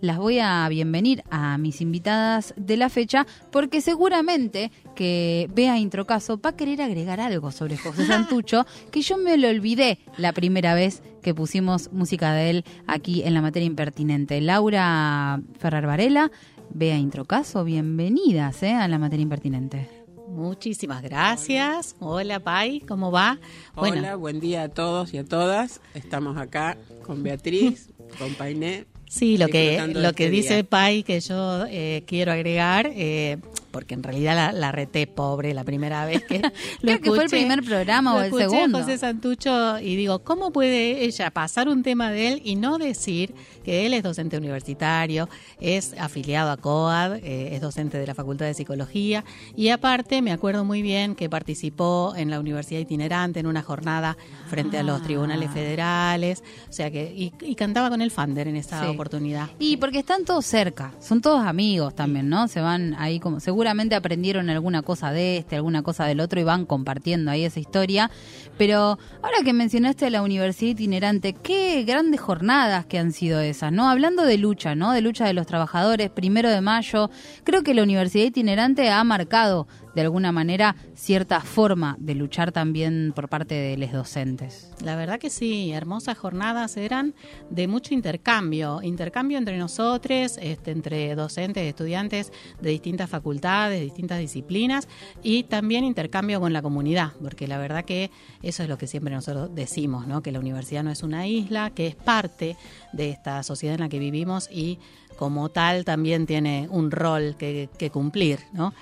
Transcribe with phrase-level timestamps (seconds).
[0.00, 6.40] las voy a bienvenir a mis invitadas de la fecha porque seguramente que Bea Introcaso
[6.40, 10.74] va a querer agregar algo sobre José Santucho que yo me lo olvidé la primera
[10.74, 14.40] vez que pusimos música de él aquí en la materia impertinente.
[14.40, 16.30] Laura Ferrar Varela,
[16.70, 18.74] Bea Introcaso, bienvenidas ¿eh?
[18.74, 19.88] a la materia impertinente.
[20.28, 21.96] Muchísimas gracias.
[22.00, 23.38] Hola, Pai, ¿cómo va?
[23.76, 25.80] Hola, buen día a todos y a todas.
[25.94, 28.86] Estamos acá con Beatriz, con Painé.
[29.08, 33.38] Sí, lo que, lo que este dice Pai que yo eh, quiero agregar, eh,
[33.76, 37.24] porque en realidad la, la, reté pobre la primera vez que lo Creo que fue
[37.24, 38.78] el primer programa o el segundo.
[38.78, 43.34] José Santucho y digo, ¿cómo puede ella pasar un tema de él y no decir
[43.66, 45.28] que él es docente universitario,
[45.60, 49.24] es afiliado a COAD, eh, es docente de la Facultad de Psicología
[49.56, 54.16] y aparte me acuerdo muy bien que participó en la Universidad Itinerante en una jornada
[54.48, 58.88] frente a los tribunales federales, o sea que y, cantaba con el Fander en esa
[58.90, 59.50] oportunidad.
[59.58, 62.48] Y porque están todos cerca, son todos amigos también, ¿no?
[62.48, 66.44] Se van ahí como seguro aprendieron alguna cosa de este, alguna cosa del otro y
[66.44, 68.10] van compartiendo ahí esa historia.
[68.58, 73.88] Pero ahora que mencionaste la universidad itinerante, qué grandes jornadas que han sido esas, ¿no?
[73.88, 74.92] Hablando de lucha, ¿no?
[74.92, 77.10] De lucha de los trabajadores, primero de mayo,
[77.44, 79.66] creo que la universidad itinerante ha marcado
[79.96, 84.70] de alguna manera cierta forma de luchar también por parte de los docentes.
[84.84, 87.14] La verdad que sí, hermosas jornadas eran
[87.48, 92.30] de mucho intercambio, intercambio entre nosotros, este, entre docentes, estudiantes
[92.60, 94.86] de distintas facultades, distintas disciplinas
[95.22, 98.10] y también intercambio con la comunidad, porque la verdad que
[98.42, 100.22] eso es lo que siempre nosotros decimos, ¿no?
[100.22, 102.58] que la universidad no es una isla, que es parte
[102.92, 104.78] de esta sociedad en la que vivimos y
[105.16, 108.74] como tal también tiene un rol que, cumplir, ¿no?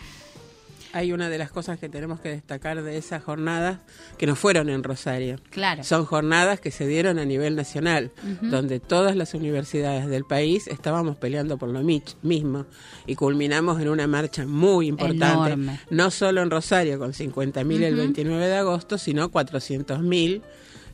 [0.95, 3.81] Hay una de las cosas que tenemos que destacar de esas jornadas
[4.17, 5.41] que no fueron en Rosario.
[5.51, 5.83] Claro.
[5.83, 11.17] Son jornadas que se dieron a nivel nacional, donde todas las universidades del país estábamos
[11.17, 12.67] peleando por lo mismo
[13.07, 15.57] y culminamos en una marcha muy importante,
[15.91, 20.43] no solo en Rosario con 50.000 el 29 de agosto, sino 400.000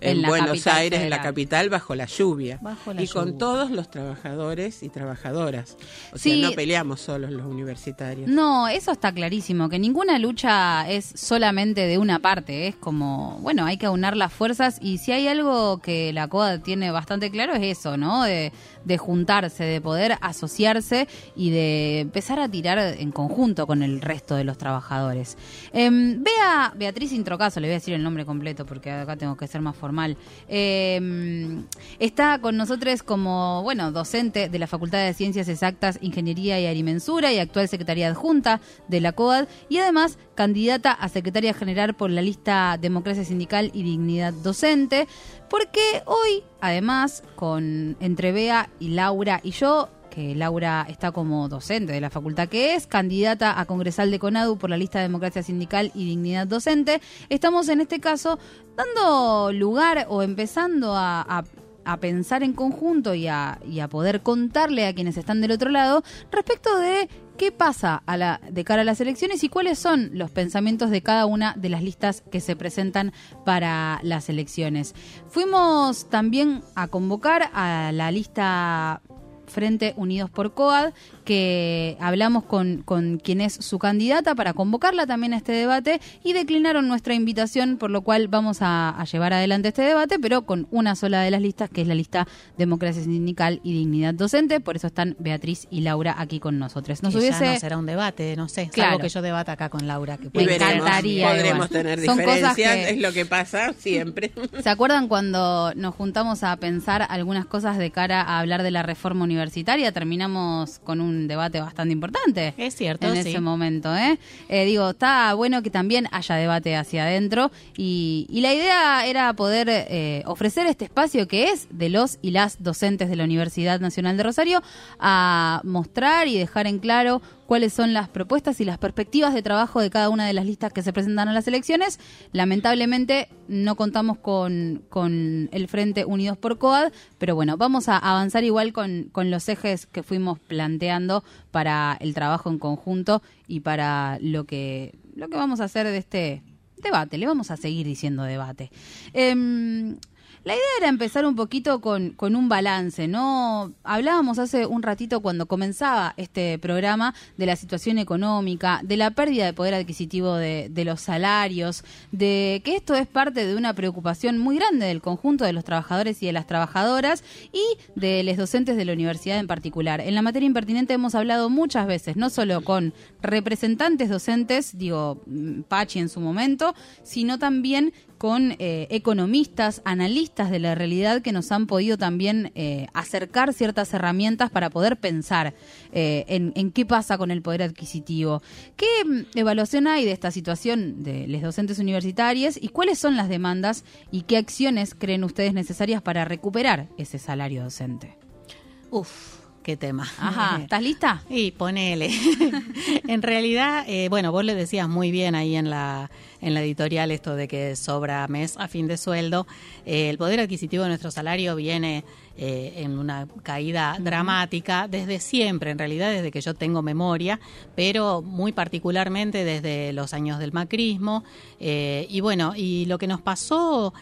[0.00, 2.60] en, Buenos Aires, en la capital, bajo la lluvia.
[2.98, 5.76] y con todos los trabajadores y trabajadoras.
[6.12, 8.28] O sea, no peleamos solos los universitarios.
[8.28, 13.64] No, eso está clarísimo, que ninguna lucha es solamente de una parte, es como, bueno,
[13.66, 17.54] hay que aunar las fuerzas y si hay algo que la COA tiene bastante claro
[17.54, 18.24] es eso, ¿no?
[18.24, 18.52] De,
[18.84, 24.34] de juntarse, de poder asociarse y de empezar a tirar en conjunto con el resto
[24.34, 25.36] de los trabajadores.
[25.72, 26.18] Eh,
[26.76, 29.76] Beatriz Introcaso, le voy a decir el nombre completo porque acá tengo que ser más
[29.76, 30.16] formal.
[30.48, 31.64] Em,
[31.98, 37.32] está con nosotros como, bueno, docente de la Facultad de Ciencias Exactas, Ingeniería y Arimensura
[37.32, 42.22] y actual secretaria adjunta de la COAD y además candidata a secretaria general por la
[42.22, 45.06] lista Democracia Sindical y Dignidad Docente.
[45.50, 51.92] Porque hoy, además, con entre Bea y Laura y yo, que Laura está como docente
[51.92, 55.42] de la facultad que es, candidata a congresal de CONADU por la lista de Democracia
[55.42, 58.38] Sindical y Dignidad Docente, estamos en este caso
[58.76, 61.44] dando lugar o empezando a,
[62.00, 66.78] pensar en conjunto y a, a poder contarle a quienes están del otro lado respecto
[66.78, 71.02] de qué pasa a de cara a las elecciones y cuáles son los pensamientos de
[71.02, 73.12] cada una de las listas que se presentan
[73.46, 74.94] para las elecciones.
[75.28, 79.00] Fuimos también a convocar a la lista
[79.50, 80.92] Frente Unidos por COAD,
[81.30, 86.32] que hablamos con, con quien es su candidata para convocarla también a este debate y
[86.32, 90.96] declinaron nuestra invitación, por lo cual vamos a, llevar adelante este debate, pero con una
[90.96, 92.26] sola de las listas, que es la lista
[92.58, 94.58] Democracia Sindical y Dignidad Docente.
[94.58, 97.00] Por eso están Beatriz y Laura aquí con nosotros.
[97.04, 97.44] Nos hubiese...
[97.44, 98.98] ya no será un debate, no sé, claro.
[98.98, 100.16] que yo debata acá con Laura.
[100.16, 101.28] Que Me encantaría.
[101.28, 104.32] Podremos tener diferencias, es lo que pasa siempre.
[104.64, 108.82] ¿Se acuerdan cuando nos juntamos a pensar algunas cosas de cara a hablar de la
[108.82, 109.92] reforma universitaria?
[109.92, 112.54] Terminamos con un debate bastante importante.
[112.56, 114.18] Es cierto, En ese momento, ¿eh?
[114.48, 114.64] ¿eh?
[114.64, 120.22] Digo, está bueno que también haya debate hacia adentro y, la idea era poder eh,
[120.24, 124.22] ofrecer este espacio que es de los y las docentes de la Universidad Nacional de
[124.22, 124.62] Rosario
[124.98, 127.20] a mostrar y dejar en claro
[127.50, 130.72] cuáles son las propuestas y las perspectivas de trabajo de cada una de las listas
[130.72, 131.98] que se presentan a las elecciones.
[132.30, 138.44] Lamentablemente no contamos con, con el Frente Unidos por COAD, pero bueno, vamos a avanzar
[138.44, 144.18] igual con, con los ejes que fuimos planteando para el trabajo en conjunto y para
[144.20, 146.44] lo que, lo que vamos a hacer de este
[146.76, 147.18] debate.
[147.18, 148.70] Le vamos a seguir diciendo debate.
[149.12, 149.96] Em,
[150.42, 153.74] La idea era empezar un poquito con, con un balance, ¿no?
[153.84, 159.44] Hablábamos hace un ratito cuando comenzaba este programa de la situación económica, de la pérdida
[159.44, 164.38] de poder adquisitivo de, de los salarios, de que esto es parte de una preocupación
[164.38, 167.22] muy grande del conjunto de los trabajadores y de las trabajadoras
[167.52, 170.00] y de los docentes de la universidad en particular.
[170.00, 175.64] En la materia impertinente hemos hablado muchas veces, no solo con representantes docentes, digo, mm,
[175.68, 181.50] Pachi en su momento, sino también con eh, economistas, analistas de la realidad que nos
[181.52, 185.54] han podido también eh, acercar ciertas herramientas para poder pensar
[185.92, 188.42] eh, en, qué pasa con el poder adquisitivo.
[188.76, 193.30] ¿Qué mm, evaluación hay de esta situación de los docentes universitarios y cuáles son las
[193.30, 198.18] demandas y qué acciones creen ustedes necesarias para recuperar ese salario docente?
[198.90, 200.06] Uf, qué tema.
[200.18, 201.22] Ajá, ¿estás lista?
[201.30, 202.10] Y ponele.
[203.08, 207.36] en realidad, bueno, vos le decías muy bien ahí en la en la editorial esto
[207.36, 209.46] de que sobra mes a fin de sueldo.
[209.86, 212.04] Eh, el poder adquisitivo de nuestro salario viene
[212.36, 217.40] eh, en una caída dramática desde siempre, en realidad desde que yo tengo memoria,
[217.74, 221.24] pero muy particularmente desde los años del macrismo.
[221.58, 223.92] Eh, y bueno, y lo que nos pasó...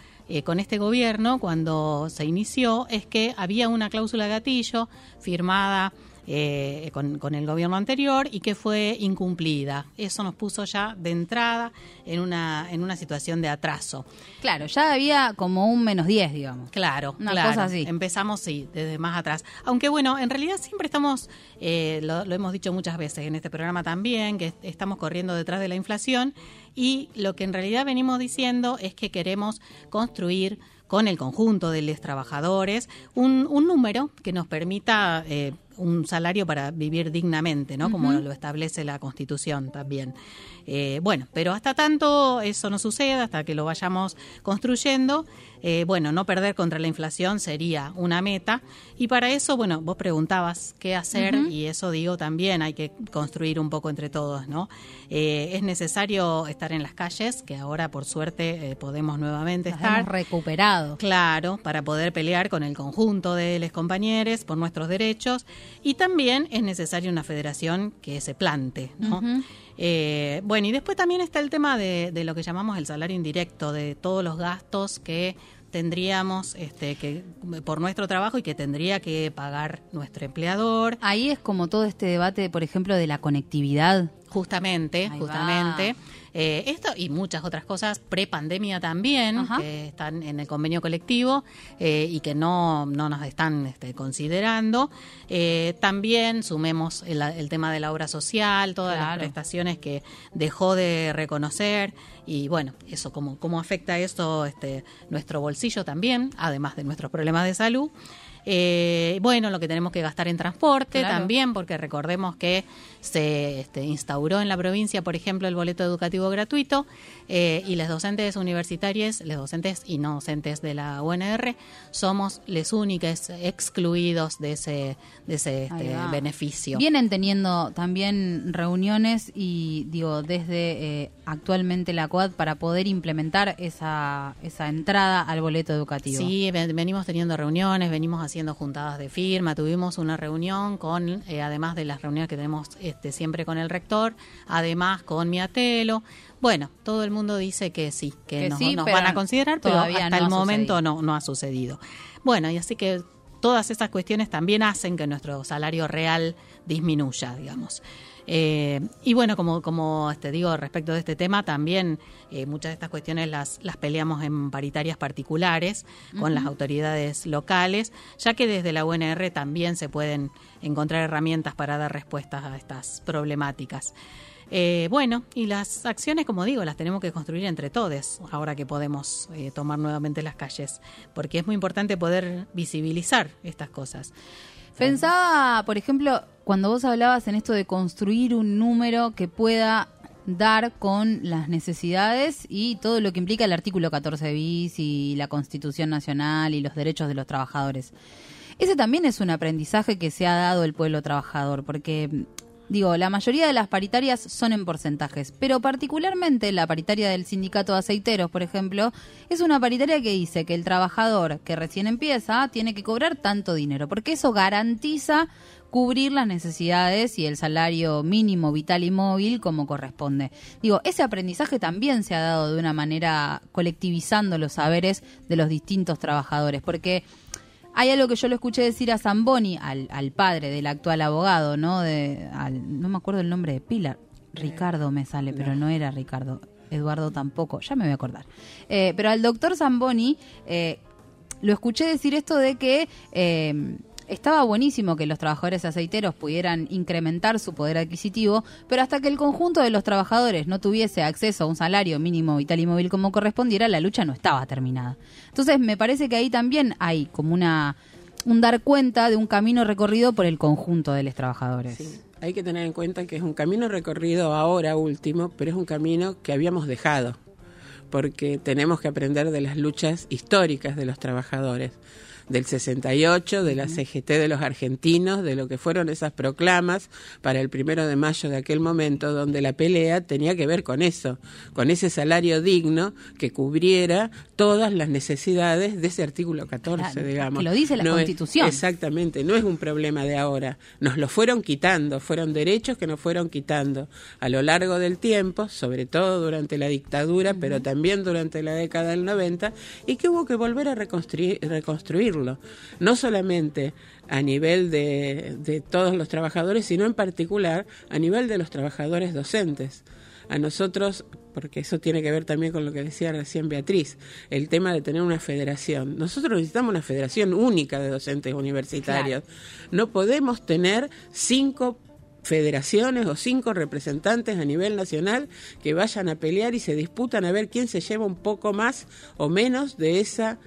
[0.44, 4.86] con este gobierno, cuando se inició, es que había una cláusula gatillo
[5.18, 5.94] firmada
[6.30, 9.86] eh, con, el gobierno anterior y que fue incumplida.
[9.96, 11.72] Eso nos puso ya de entrada
[12.04, 14.04] en una, en una situación de atraso.
[14.42, 16.70] Claro, ya había como un menos 10, digamos.
[16.70, 17.86] Claro, una cosa así.
[17.88, 19.42] Empezamos, sí, desde más atrás.
[19.64, 21.30] Aunque bueno, en realidad siempre estamos,
[21.62, 25.60] eh, lo, lo hemos dicho muchas veces en este programa también, que estamos corriendo detrás
[25.60, 26.34] de la inflación
[26.74, 30.58] y lo que en realidad venimos diciendo es que queremos construir
[30.88, 36.44] con el conjunto de los trabajadores un, un número que nos permita eh, un salario
[36.44, 37.90] para vivir dignamente, ¿no?
[37.90, 40.14] Como lo establece la Constitución también.
[40.70, 45.24] Eh, bueno, pero hasta tanto eso no suceda, hasta que lo vayamos construyendo,
[45.62, 48.60] eh, bueno, no perder contra la inflación sería una meta.
[48.98, 53.58] Y para eso, bueno, vos preguntabas qué hacer y eso digo también, hay que construir
[53.58, 54.68] un poco entre todos, ¿no?
[55.08, 60.00] Eh, es necesario estar en las calles, que ahora por suerte podemos nuevamente estar.
[60.00, 60.98] Hemos recuperado.
[60.98, 65.46] Claro, para poder pelear con el conjunto de los compañeros por nuestros derechos.
[65.82, 69.20] Y también es necesaria una federación que se plante, ¿no?
[69.76, 73.72] Eh, bueno, y después también está el tema de, lo que llamamos el salario indirecto,
[73.72, 75.36] de todos los gastos que
[75.70, 77.22] tendríamos este, que
[77.64, 80.98] por nuestro trabajo y que tendría que pagar nuestro empleador.
[81.00, 84.10] Ahí es como todo este debate, por ejemplo, de la conectividad.
[84.28, 85.96] Justamente, justamente.
[86.34, 91.42] Eh, esto y muchas otras cosas pre-pandemia también, que están en el convenio colectivo
[91.80, 94.90] eh, y que no, no nos están este, considerando.
[95.28, 100.02] Eh, también sumemos el, tema de la obra social, todas las prestaciones que
[100.34, 101.94] dejó de reconocer
[102.26, 107.46] y bueno, eso cómo, cómo afecta eso este, nuestro bolsillo también, además de nuestros problemas
[107.46, 107.90] de salud.
[108.50, 112.64] Eh, bueno, lo que tenemos que gastar en transporte también, porque recordemos que
[113.02, 116.86] se este, instauró en la provincia, por ejemplo, el boleto educativo gratuito
[117.28, 121.56] eh, y las docentes universitarias, los docentes y no docentes de la UNR,
[121.90, 124.96] somos los únicos excluidos de ese,
[125.26, 126.78] de ese este, beneficio.
[126.78, 134.36] Vienen teniendo también reuniones y, digo, desde eh, actualmente la COAD para poder implementar esa,
[134.42, 136.18] esa entrada al boleto educativo.
[136.18, 141.74] Sí, venimos teniendo reuniones, venimos haciendo juntadas de firma, tuvimos una reunión con, eh, además
[141.74, 144.14] de las reuniones que tenemos este, siempre con el rector,
[144.46, 146.02] además con Miatelo.
[146.40, 150.28] Bueno, todo el mundo dice que sí, que, nos, van a considerar, pero hasta el
[150.28, 151.80] momento no, no ha sucedido.
[152.24, 153.02] Bueno, y así que
[153.40, 156.36] todas esas cuestiones también hacen que nuestro salario real
[156.66, 157.82] disminuya, digamos.
[158.30, 161.98] Eh, y bueno, como, como te digo respecto de este tema, también
[162.30, 165.86] eh, muchas de estas cuestiones las, las peleamos en paritarias particulares
[166.20, 170.30] con las autoridades locales, ya que desde la UNR también se pueden
[170.60, 173.94] encontrar herramientas para dar respuestas a estas problemáticas.
[174.50, 178.66] Eh, bueno, y las acciones, como digo, las tenemos que construir entre todos, ahora que
[178.66, 180.82] podemos tomar nuevamente las calles,
[181.14, 184.12] porque es muy importante poder visibilizar estas cosas.
[184.78, 189.88] Pensaba, por ejemplo, cuando vos hablabas en esto de construir un número que pueda
[190.24, 195.28] dar con las necesidades y todo lo que implica el artículo 14 bis y la
[195.28, 197.92] Constitución Nacional y los derechos de los trabajadores.
[198.58, 202.24] Ese también es un aprendizaje que se ha dado el pueblo trabajador, porque
[202.68, 207.72] Digo, la mayoría de las paritarias son en porcentajes, pero particularmente la paritaria del sindicato
[207.72, 208.92] de aceiteros, por ejemplo,
[209.30, 213.54] es una paritaria que dice que el trabajador que recién empieza tiene que cobrar tanto
[213.54, 215.28] dinero, porque eso garantiza
[215.70, 220.30] cubrir las necesidades y el salario mínimo vital y móvil como corresponde.
[220.62, 225.48] Digo, ese aprendizaje también se ha dado de una manera colectivizando los saberes de los
[225.48, 227.04] distintos trabajadores, porque
[227.74, 231.56] hay algo que yo lo escuché decir a Zamboni, al, al padre del actual abogado,
[231.56, 231.80] ¿no?
[231.80, 233.98] De, no me acuerdo el nombre de Pilar.
[234.34, 236.40] Ricardo me sale, pero no era Ricardo.
[236.70, 238.26] Eduardo tampoco, ya me voy a acordar.
[238.68, 240.80] Eh, pero al doctor Zamboni eh,
[241.40, 247.38] lo escuché decir esto de que eh, estaba buenísimo que los trabajadores aceiteros pudieran incrementar
[247.38, 251.46] su poder adquisitivo, pero hasta que el conjunto de los trabajadores no tuviese acceso a
[251.46, 254.96] un salario mínimo vital y móvil como correspondiera, la lucha no estaba terminada.
[255.28, 257.76] Entonces, me parece que ahí también hay como una
[258.24, 262.02] un dar cuenta de un camino recorrido por el conjunto de los trabajadores.
[262.20, 265.64] Hay que tener en cuenta que es un camino recorrido ahora último, pero es un
[265.64, 267.16] camino que habíamos dejado,
[267.90, 271.72] porque tenemos que aprender de las luchas históricas de los trabajadores
[272.28, 276.90] del 68, de la CGT de los argentinos, de lo que fueron esas proclamas
[277.22, 280.82] para el primero de mayo de aquel momento, donde la pelea tenía que ver con
[280.82, 281.18] eso,
[281.52, 287.38] con ese salario digno que cubriera todas las necesidades de ese artículo 14, digamos.
[287.38, 288.46] Que lo dice la Constitución.
[288.46, 290.58] exactamente, no es un problema de ahora.
[290.80, 293.88] Nos lo fueron quitando, fueron derechos que nos fueron quitando
[294.20, 298.90] a lo largo del tiempo, sobre todo durante la dictadura, pero también durante la década
[298.90, 299.52] del 90,
[299.86, 301.40] y que hubo que volver a reconstruir,
[302.80, 303.74] no solamente
[304.08, 309.14] a nivel de, de todos los trabajadores, sino en particular a nivel de los trabajadores
[309.14, 309.84] docentes.
[310.30, 313.96] A nosotros, porque eso tiene que ver también con lo que decía recién Beatriz,
[314.28, 315.96] el tema de tener una federación.
[315.96, 319.24] Nosotros necesitamos una federación única de docentes universitarios.
[319.70, 321.78] No podemos tener cinco
[322.22, 325.30] federaciones o cinco representantes a nivel nacional
[325.62, 328.86] que vayan a pelear y se disputan a ver quién se lleva un poco más
[329.16, 330.38] o menos de esa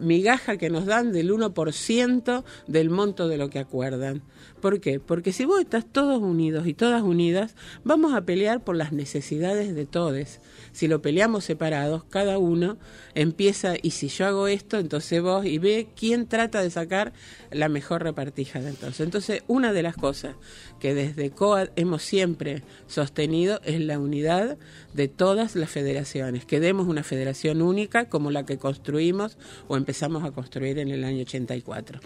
[0.00, 4.22] migaja que nos dan del 1% del monto de lo que acuerdan.
[4.60, 5.00] ¿Por qué?
[5.00, 7.54] Porque si vos estás todos unidos y todas unidas,
[7.84, 10.40] vamos a pelear por las necesidades de todos.
[10.72, 12.76] Si lo peleamos separados, cada uno
[13.14, 17.12] empieza, y si yo hago esto, entonces vos, y ve quién trata de sacar
[17.50, 19.00] la mejor repartija de entonces.
[19.00, 20.36] Entonces, una de las cosas
[20.80, 24.58] que desde COAD hemos siempre sostenido es la unidad
[24.94, 30.24] de todas las federaciones, que demos una federación única como la que construimos o empezamos
[30.24, 32.00] a construir en el año 84.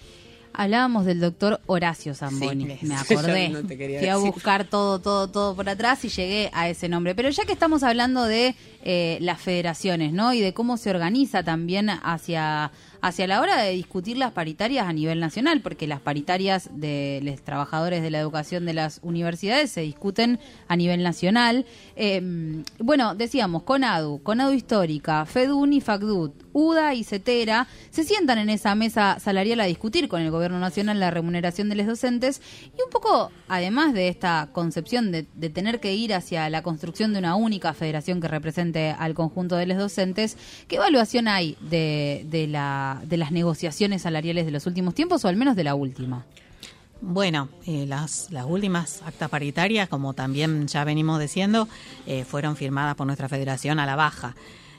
[0.57, 3.51] Hablábamos del doctor Horacio Zamboni, me acordé.
[3.99, 7.17] Fui a buscar todo, todo, todo por atrás y llegué a ese nombre.
[7.17, 8.55] Pero ya que estamos hablando de
[8.85, 10.33] eh, las federaciones, ¿no?
[10.33, 12.71] Y de cómo se organiza también hacia
[13.05, 17.39] hacia la hora de discutir las paritarias a nivel nacional, porque las paritarias de los
[17.43, 21.67] trabajadores de la educación de las universidades se discuten a nivel nacional.
[21.97, 28.49] Em, bueno, decíamos, CONADU, CONADU Histórica, FEDUN y FACDUT, UDA y CETERA se sientan en
[28.49, 32.81] esa mesa salarial a discutir con el gobierno nacional la remuneración de los docentes y
[32.83, 37.35] un poco, además de esta concepción de, tener que ir hacia la construcción de una
[37.35, 43.17] única federación que represente al conjunto de los docentes, ¿qué evaluación hay de la de
[43.17, 46.25] las negociaciones salariales de los últimos tiempos o al menos de la última?
[47.07, 51.69] Bueno, eh, las, las últimas actas paritarias, como también ya venimos diciendo,
[52.07, 54.35] eh, fueron firmadas por nuestra federación a la baja.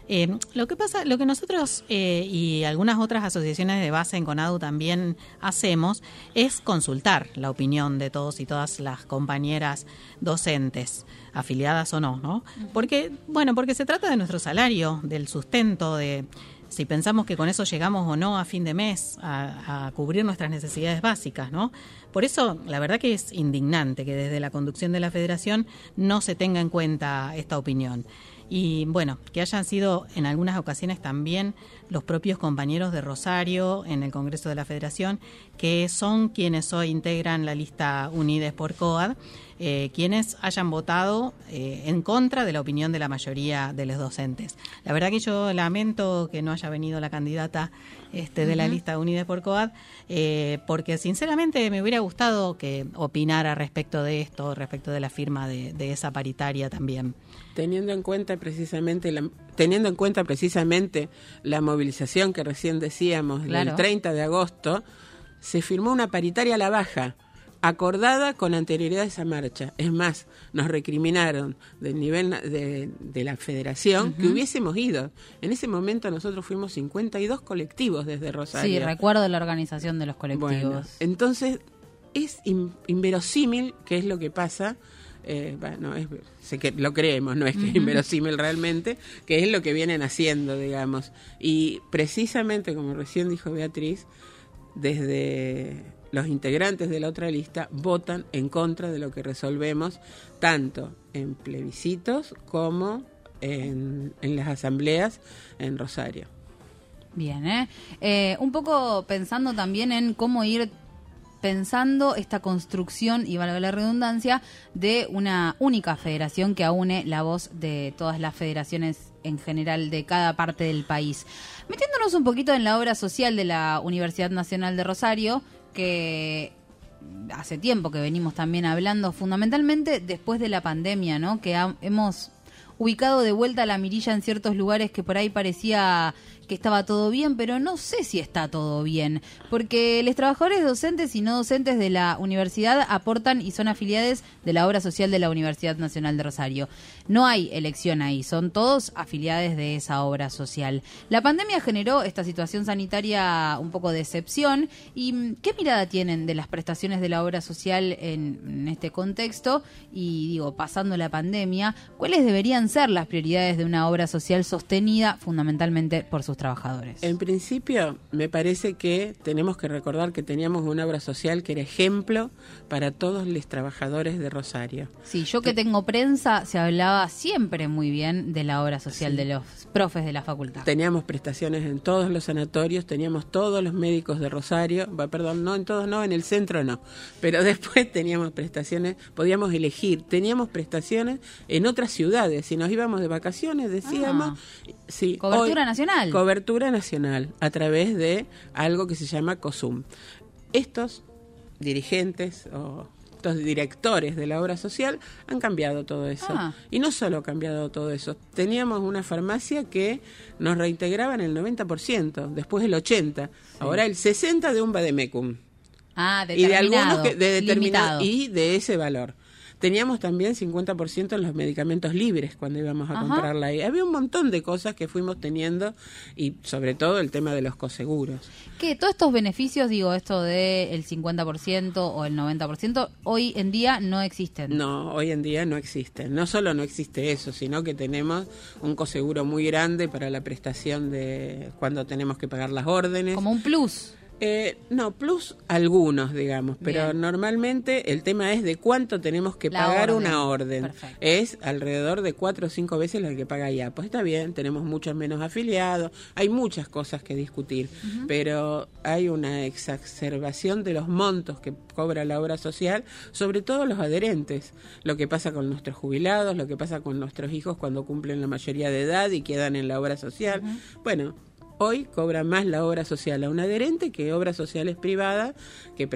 [0.08, 4.60] Eh, lo que pasa, lo que nosotros y algunas otras asociaciones de base en CONADU
[4.60, 6.04] también hacemos
[6.36, 9.88] es consultar la opinión de todos y todas las compañeras
[10.22, 12.44] docentes, afiliadas o no, ¿no?
[12.72, 16.26] Porque, bueno, porque se trata de nuestro salario, del sustento, de
[16.70, 20.50] si pensamos que con eso llegamos o no a fin de mes a, cubrir nuestras
[20.50, 21.72] necesidades básicas, ¿no?
[22.12, 26.22] Por eso, la verdad que es indignante que desde la conducción de la Federación no
[26.22, 28.06] se tenga en cuenta esta opinión.
[28.50, 31.56] Y bueno, que hayan sido en algunas ocasiones también
[31.90, 35.20] los propios compañeros de Rosario en el Congreso de la Federación,
[35.58, 39.16] que son quienes hoy integran la lista Unides por COAD,
[39.58, 43.98] eh, quienes hayan votado eh, en contra de la opinión de la mayoría de los
[43.98, 44.58] docentes.
[44.84, 47.72] La verdad que yo lamento que no haya venido la candidata
[48.16, 49.72] este, de la lista Unides por COAD,
[50.10, 55.48] eh, porque sinceramente me hubiera gustado que opinara respecto de esto, respecto de la firma
[55.48, 57.14] de, esa paritaria también.
[57.54, 61.10] Teniendo en cuenta precisamente la, teniendo en cuenta precisamente
[61.44, 64.84] la movilización que recién decíamos el 30 de agosto,
[65.40, 67.16] se firmó una paritaria a la baja
[67.68, 69.74] acordada con anterioridad a esa marcha.
[69.78, 75.12] Es más, nos recriminaron del nivel de, la federación que hubiésemos ido.
[75.42, 78.80] En ese momento nosotros fuimos 52 colectivos desde Rosario.
[78.80, 80.96] Sí, recuerdo la organización de los colectivos.
[81.00, 81.60] entonces,
[82.14, 82.40] es
[82.88, 84.78] inverosímil qué es lo que pasa.
[85.24, 86.08] Eh, bueno, es,
[86.40, 90.04] sé que lo creemos, no es que es inverosímil realmente, que es lo que vienen
[90.04, 91.12] haciendo, digamos.
[91.40, 94.06] Y precisamente, como recién dijo Beatriz,
[94.76, 100.00] desde los integrantes de la otra lista votan en contra de lo que resolvemos
[100.40, 103.04] tanto en plebiscitos como
[103.42, 105.20] en, las asambleas
[105.60, 106.28] en Rosario.
[107.16, 107.70] Bien, ¿eh?
[108.00, 108.38] ¿eh?
[108.40, 110.72] Un poco pensando también en cómo ir
[111.42, 114.42] pensando esta construcción, y valga la redundancia,
[114.74, 120.06] de una única federación que aúne la voz de todas las federaciones en general de
[120.06, 121.28] cada parte del país.
[121.70, 125.44] Metiéndonos un poquito en la obra social de la Universidad Nacional de Rosario,
[125.76, 126.54] que
[127.32, 131.40] hace tiempo que venimos también hablando, fundamentalmente después de la pandemia, ¿no?
[131.40, 132.32] Que hemos
[132.80, 137.10] ubicado de vuelta la mirilla en ciertos lugares que por ahí parecía que estaba todo
[137.10, 141.78] bien, pero no sé si está todo bien, porque los trabajadores docentes y no docentes
[141.80, 146.18] de la universidad aportan y son afiliados de la obra social de la Universidad Nacional
[146.18, 146.70] de Rosario.
[147.08, 150.82] No hay elección ahí, son todos afiliados de esa obra social.
[151.10, 156.26] La pandemia generó esta situación sanitaria un poco de excepción y mm, ¿qué mirada tienen
[156.26, 159.64] de las prestaciones de la obra social en, en este contexto?
[159.94, 165.18] Y digo, pasando la pandemia, ¿cuáles deberían ser las prioridades de una obra social sostenida
[165.20, 167.02] fundamentalmente por sus trabajadores?
[167.04, 171.62] En principio, me parece que tenemos que recordar que teníamos una obra social que era
[171.62, 172.32] ejemplo
[172.68, 174.90] para todos los trabajadores de Rosario.
[175.04, 179.26] Sí, yo que, tengo prensa, se hablaba siempre muy bien de la obra social de
[179.26, 180.64] los profes de la facultad.
[180.64, 185.66] Teníamos prestaciones en todos los sanatorios, teníamos todos los médicos de Rosario, perdón, no en
[185.66, 186.82] todos, no, en el centro no,
[187.22, 193.08] pero después teníamos prestaciones, podíamos elegir, teníamos prestaciones en otras ciudades, si nos íbamos de
[193.08, 194.72] vacaciones, decíamos, ah.
[194.88, 199.84] sí, cobertura nacional cobertura nacional a través de algo que se llama COSUM.
[200.54, 201.04] Estos
[201.60, 206.26] dirigentes o estos directores de la obra social han cambiado todo eso.
[206.30, 206.56] Ah.
[206.72, 210.02] Y no solo ha cambiado todo eso, teníamos una farmacia que
[210.40, 213.30] nos reintegraba en el 90%, después el 80%,
[213.60, 215.38] ahora el 60% de un Bademecum.
[215.96, 219.14] Ah, y de algunos que, de determinado y de ese valor.
[219.60, 223.62] Teníamos también 50% en los medicamentos libres cuando íbamos a comprarla ahí.
[223.62, 225.74] Había un montón de cosas que fuimos teniendo
[226.16, 228.20] y sobre todo el tema de los coseguros.
[228.60, 233.80] Que todos estos beneficios, digo, esto del el 50% o el 90%, hoy en día
[233.80, 234.58] no existen.
[234.58, 236.14] No, hoy en día no existen.
[236.14, 238.28] No solo no existe eso, sino que tenemos
[238.62, 243.16] un coseguro muy grande para la prestación de cuando tenemos que pagar las órdenes.
[243.16, 243.94] Como un plus.
[244.22, 249.92] Eh, no, plus algunos, digamos, pero normalmente el tema es de cuánto tenemos que pagar
[249.92, 250.72] una orden.
[251.02, 253.72] Es alrededor de cuatro o cinco veces la que paga ya.
[253.72, 257.70] Pues está bien, tenemos muchos menos afiliados, hay muchas cosas que discutir,
[258.08, 263.80] pero hay una exacerbación de los montos que cobra la obra social, sobre todo los
[263.80, 264.54] adherentes.
[264.84, 268.28] Lo que pasa con nuestros jubilados, lo que pasa con nuestros hijos cuando cumplen la
[268.28, 270.42] mayoría de edad y quedan en la obra social.
[270.84, 271.16] Bueno,
[271.58, 275.36] Hoy cobra más la obra social a un adherente que obras sociales privadas
[275.78, 275.88] que,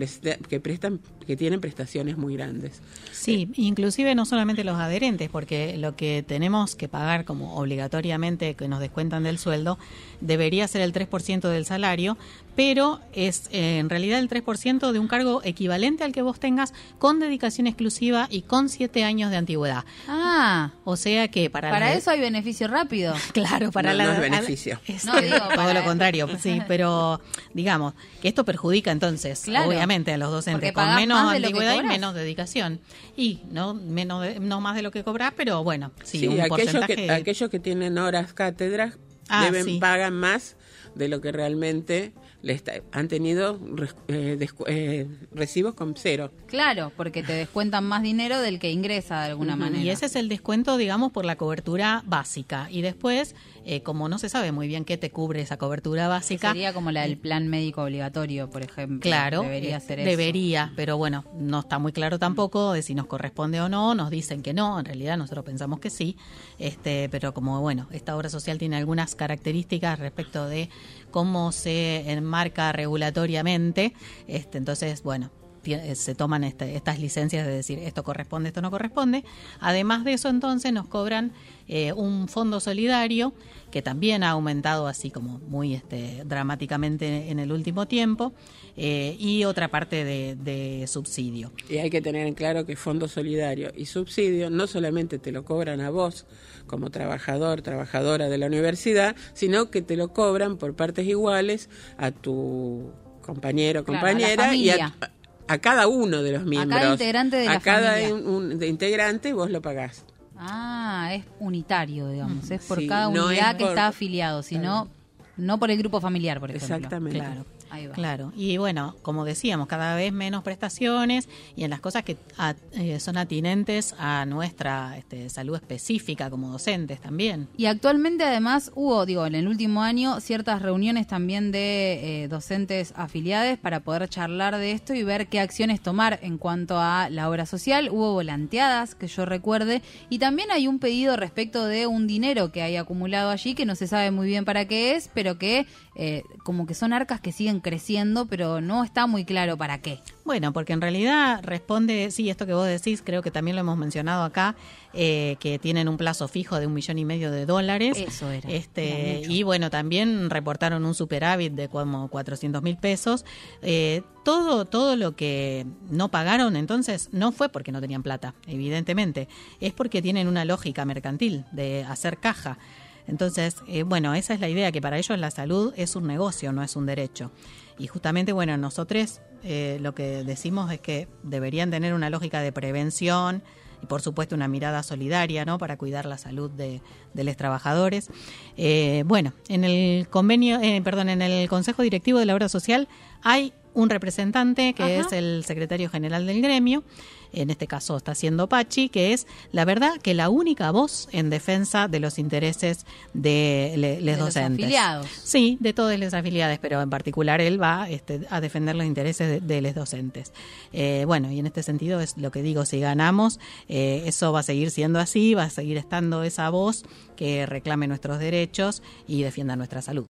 [0.48, 2.82] que prestan que tienen prestaciones muy grandes.
[3.12, 8.68] Sí, inclusive no solamente los adherentes, porque lo que tenemos que pagar como obligatoriamente que
[8.68, 9.78] nos descuentan del sueldo
[10.22, 12.18] debería ser el 3% del salario,
[12.60, 16.74] pero es eh, en realidad el 3% de un cargo equivalente al que vos tengas
[16.98, 19.86] con dedicación exclusiva y con siete años de antigüedad.
[20.10, 23.14] Ah, o sea que para para eso hay beneficio rápido.
[23.32, 24.78] claro, para la no es beneficio.
[25.06, 27.22] no, digo, todo lo contrario, sí, pero
[27.54, 32.82] digamos que esto perjudica entonces, obviamente, a los docentes con menos antigüedad y menos dedicación
[33.16, 36.96] y no menos no más de lo que cobras, pero bueno, sí, un aquellos porcentaje...
[36.98, 38.98] que aquellos que tienen horas cátedras
[39.30, 40.58] ah, deben pagan más
[40.96, 42.12] de lo que realmente
[42.92, 43.60] han tenido
[44.08, 46.32] eh, eh, recibos con cero.
[46.48, 49.84] Claro, porque te descuentan más dinero del que ingresa de alguna manera.
[49.84, 52.68] Y ese es el descuento, digamos, por la cobertura básica.
[52.72, 56.50] Y después, eh, como no se sabe muy bien qué te cubre esa cobertura básica.
[56.50, 59.00] sería como la del plan médico obligatorio, por ejemplo.
[59.02, 63.62] Claro, debería ser Debería, pero bueno, no está muy claro tampoco de si nos corresponde
[63.62, 63.96] o no.
[63.96, 66.18] Nos dicen que no, en realidad nosotros pensamos que sí.
[66.58, 70.70] Este, pero como bueno, esta obra social tiene algunas características respecto de
[71.12, 73.94] cómo se enmarca regulatoriamente.
[74.28, 75.39] Este, entonces, bueno, eh,
[75.96, 79.24] se toman este, estas licencias de decir esto corresponde, esto no corresponde.
[79.60, 81.32] Además de eso, entonces nos cobran
[81.68, 83.34] eh, un fondo solidario
[83.72, 88.34] que también ha aumentado así como muy este, dramáticamente en el último tiempo
[88.76, 91.52] eh, y otra parte de, de, subsidio.
[91.70, 95.46] Y hay que tener en claro que fondo solidario y subsidio no solamente te lo
[95.46, 96.26] cobran a vos
[96.66, 102.12] como trabajador, trabajadora de la universidad, sino que te lo cobran por partes iguales a
[102.12, 104.96] tu compañero, compañera y a,
[105.50, 106.78] a cada uno de los miembros.
[106.78, 110.06] A cada integrante de a cada integrante vos lo pagás.
[110.38, 112.50] Ah, es unitario, digamos.
[112.52, 114.88] Es por cada unidad que está afiliado, sino
[115.38, 116.76] no por el grupo familiar, por ejemplo.
[116.76, 117.18] Exactamente.
[117.18, 117.46] Claro.
[117.94, 122.18] Claro, y bueno, como decíamos, cada vez menos prestaciones y en las cosas que
[122.74, 127.48] eh, son atinentes a nuestra este, salud específica como docentes también.
[127.58, 132.94] Y actualmente además hubo, digo, en el último año ciertas reuniones también de eh, docentes
[132.96, 137.30] afiliados para poder charlar de esto y ver qué acciones tomar en cuanto a la
[137.30, 137.90] obra social.
[137.92, 142.62] Hubo volanteadas, que yo recuerde, y también hay un pedido respecto de un dinero que
[142.62, 146.24] hay acumulado allí que no se sabe muy bien para qué es, pero que eh,
[146.44, 150.00] como que son arcas que siguen creciendo, pero no está muy claro para qué.
[150.26, 153.78] Bueno, porque en realidad responde, sí, esto que vos decís, creo que también lo hemos
[153.78, 154.56] mencionado acá,
[154.94, 157.98] eh, que tienen un plazo fijo de un millón y medio de dólares.
[157.98, 158.48] Eso era.
[158.50, 163.26] Este, y bueno, también reportaron un superávit de como 400 mil pesos.
[163.62, 169.28] Eh, todo, todo lo que no pagaron entonces no fue porque no tenían plata, evidentemente,
[169.60, 172.60] es porque tienen una lógica mercantil de hacer caja.
[173.10, 176.52] Entonces, eh, bueno, esa es la idea, que para ellos la salud es un negocio,
[176.54, 177.32] no es un derecho.
[177.78, 182.52] Y justamente, bueno, nosotros eh, lo que decimos es que deberían tener una lógica de
[182.52, 183.42] prevención
[183.82, 185.58] y, por supuesto, una mirada solidaria, ¿no?
[185.58, 186.82] Para cuidar la salud de,
[187.16, 188.10] los trabajadores.
[188.58, 192.88] Eh, bueno, en el convenio, perdón, en el Consejo Directivo de la Obra Social
[193.24, 196.84] hay un representante que es el secretario general del gremio,
[197.34, 201.30] en este caso está siendo Pachi, que es la verdad que la única voz en
[201.30, 204.66] defensa de los intereses de los docentes.
[204.66, 205.08] afiliados.
[205.24, 209.46] Sí, de todos los afiliados, pero en particular él va este, a defender los intereses
[209.46, 210.32] de, los docentes.
[210.74, 214.40] Eh, bueno, y en este sentido es lo que digo, si ganamos, eh, eso va
[214.40, 216.84] a seguir siendo así, va a seguir estando esa voz
[217.16, 220.08] que reclame nuestros derechos y defienda nuestra salud.